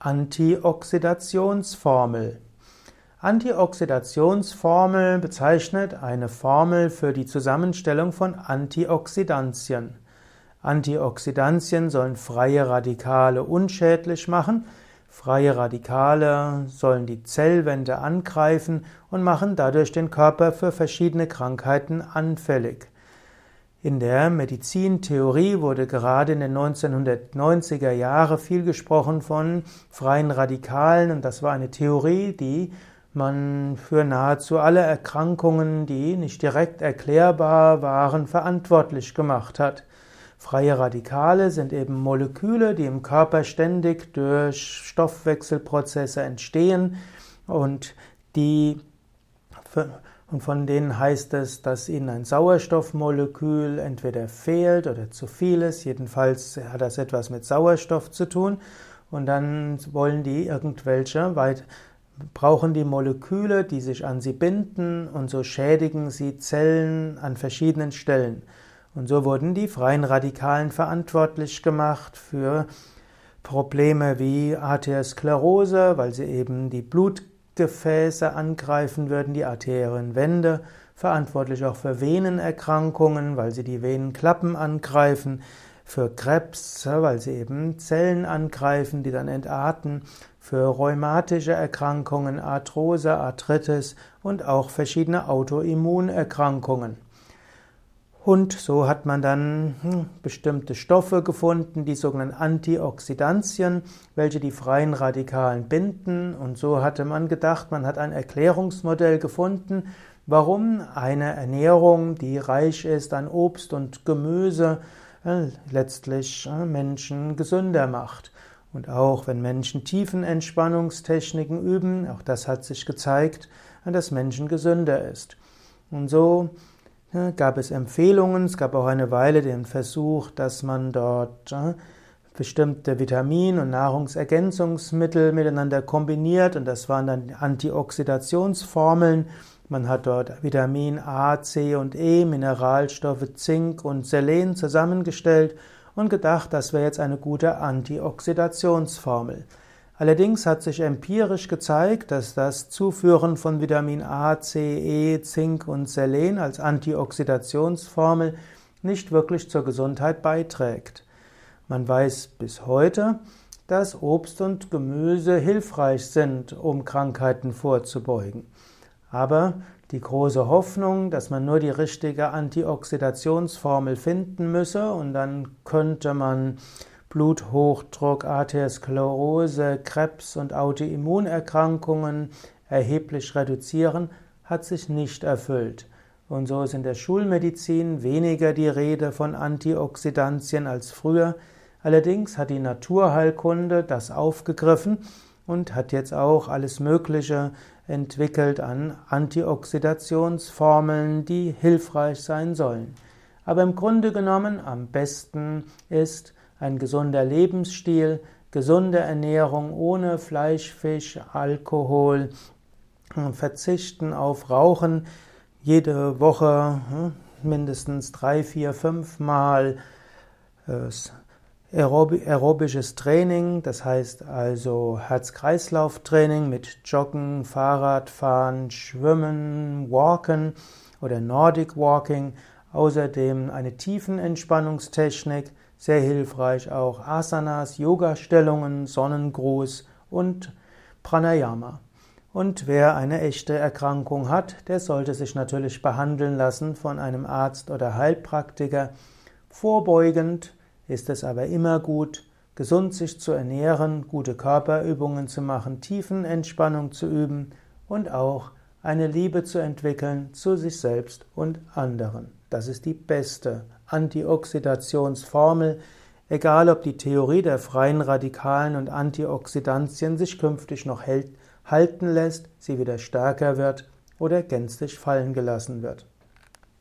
[0.00, 2.40] Antioxidationsformel.
[3.18, 9.96] Antioxidationsformel bezeichnet eine Formel für die Zusammenstellung von Antioxidantien.
[10.62, 14.66] Antioxidantien sollen freie Radikale unschädlich machen.
[15.08, 22.88] Freie Radikale sollen die Zellwände angreifen und machen dadurch den Körper für verschiedene Krankheiten anfällig.
[23.80, 31.24] In der Medizintheorie wurde gerade in den 1990er Jahren viel gesprochen von freien Radikalen und
[31.24, 32.72] das war eine Theorie, die
[33.14, 39.84] man für nahezu alle Erkrankungen, die nicht direkt erklärbar waren, verantwortlich gemacht hat.
[40.38, 46.96] Freie Radikale sind eben Moleküle, die im Körper ständig durch Stoffwechselprozesse entstehen
[47.46, 47.94] und
[48.34, 48.80] die
[50.30, 55.84] und von denen heißt es, dass ihnen ein Sauerstoffmolekül entweder fehlt oder zu viel ist.
[55.84, 58.58] Jedenfalls hat das etwas mit Sauerstoff zu tun.
[59.10, 61.64] Und dann wollen die irgendwelche, weit,
[62.34, 67.92] brauchen die Moleküle, die sich an sie binden und so schädigen sie Zellen an verschiedenen
[67.92, 68.42] Stellen.
[68.94, 72.66] Und so wurden die freien Radikalen verantwortlich gemacht für
[73.42, 77.22] Probleme wie Arteriosklerose, weil sie eben die Blut
[77.58, 80.60] Gefäße angreifen würden, die Arterienwände,
[80.94, 85.42] verantwortlich auch für Venenerkrankungen, weil sie die Venenklappen angreifen,
[85.84, 90.02] für Krebs, weil sie eben Zellen angreifen, die dann entarten,
[90.38, 96.96] für rheumatische Erkrankungen, Arthrose, Arthritis und auch verschiedene Autoimmunerkrankungen.
[98.24, 103.82] Und so hat man dann hm, bestimmte Stoffe gefunden, die sogenannten Antioxidantien,
[104.16, 106.34] welche die freien Radikalen binden.
[106.34, 109.84] Und so hatte man gedacht, man hat ein Erklärungsmodell gefunden,
[110.26, 114.78] warum eine Ernährung, die reich ist an Obst und Gemüse,
[115.24, 118.30] äh, letztlich äh, Menschen gesünder macht.
[118.72, 123.48] Und auch wenn Menschen Tiefenentspannungstechniken üben, auch das hat sich gezeigt,
[123.84, 125.38] dass Menschen gesünder ist.
[125.90, 126.50] Und so
[127.36, 131.54] gab es Empfehlungen, es gab auch eine Weile den Versuch, dass man dort
[132.36, 139.26] bestimmte Vitamin- und Nahrungsergänzungsmittel miteinander kombiniert und das waren dann Antioxidationsformeln.
[139.68, 145.56] Man hat dort Vitamin A, C und E, Mineralstoffe Zink und Selen zusammengestellt
[145.94, 149.44] und gedacht, das wäre jetzt eine gute Antioxidationsformel.
[150.00, 154.78] Allerdings hat sich empirisch gezeigt, dass das Zuführen von Vitamin A, C,
[155.14, 158.38] E, Zink und Selen als Antioxidationsformel
[158.82, 161.04] nicht wirklich zur Gesundheit beiträgt.
[161.66, 163.18] Man weiß bis heute,
[163.66, 168.46] dass Obst und Gemüse hilfreich sind, um Krankheiten vorzubeugen.
[169.10, 169.54] Aber
[169.90, 176.58] die große Hoffnung, dass man nur die richtige Antioxidationsformel finden müsse und dann könnte man
[177.08, 182.30] Bluthochdruck, Arteriosklerose, Krebs und Autoimmunerkrankungen
[182.68, 184.10] erheblich reduzieren,
[184.44, 185.88] hat sich nicht erfüllt.
[186.28, 191.36] Und so ist in der Schulmedizin weniger die Rede von Antioxidantien als früher.
[191.82, 194.98] Allerdings hat die Naturheilkunde das aufgegriffen
[195.46, 197.52] und hat jetzt auch alles Mögliche
[197.86, 202.92] entwickelt an Antioxidationsformeln, die hilfreich sein sollen.
[203.46, 208.20] Aber im Grunde genommen am besten ist, ein gesunder Lebensstil,
[208.50, 212.30] gesunde Ernährung ohne Fleisch, Fisch, Alkohol,
[213.32, 215.06] verzichten auf Rauchen,
[215.62, 219.78] jede Woche hm, mindestens drei, vier, fünf Mal.
[221.70, 230.54] Aerobisches Training, das heißt also Herz-Kreislauf-Training mit Joggen, Fahrradfahren, Schwimmen, Walken
[231.00, 232.32] oder Nordic Walking,
[232.72, 240.52] außerdem eine Tiefenentspannungstechnik, sehr hilfreich auch Asanas, Yoga-Stellungen, Sonnengruß und
[241.02, 241.80] Pranayama.
[242.32, 247.70] Und wer eine echte Erkrankung hat, der sollte sich natürlich behandeln lassen von einem Arzt
[247.70, 248.90] oder Heilpraktiker.
[249.48, 250.54] Vorbeugend
[250.88, 257.06] ist es aber immer gut, gesund sich zu ernähren, gute Körperübungen zu machen, Tiefenentspannung zu
[257.06, 257.50] üben
[257.88, 258.50] und auch
[258.88, 262.32] eine Liebe zu entwickeln zu sich selbst und anderen.
[262.48, 265.78] Das ist die beste Antioxidationsformel,
[266.30, 271.30] egal ob die Theorie der freien Radikalen und Antioxidantien sich künftig noch hält,
[271.66, 276.06] halten lässt, sie wieder stärker wird oder gänzlich fallen gelassen wird.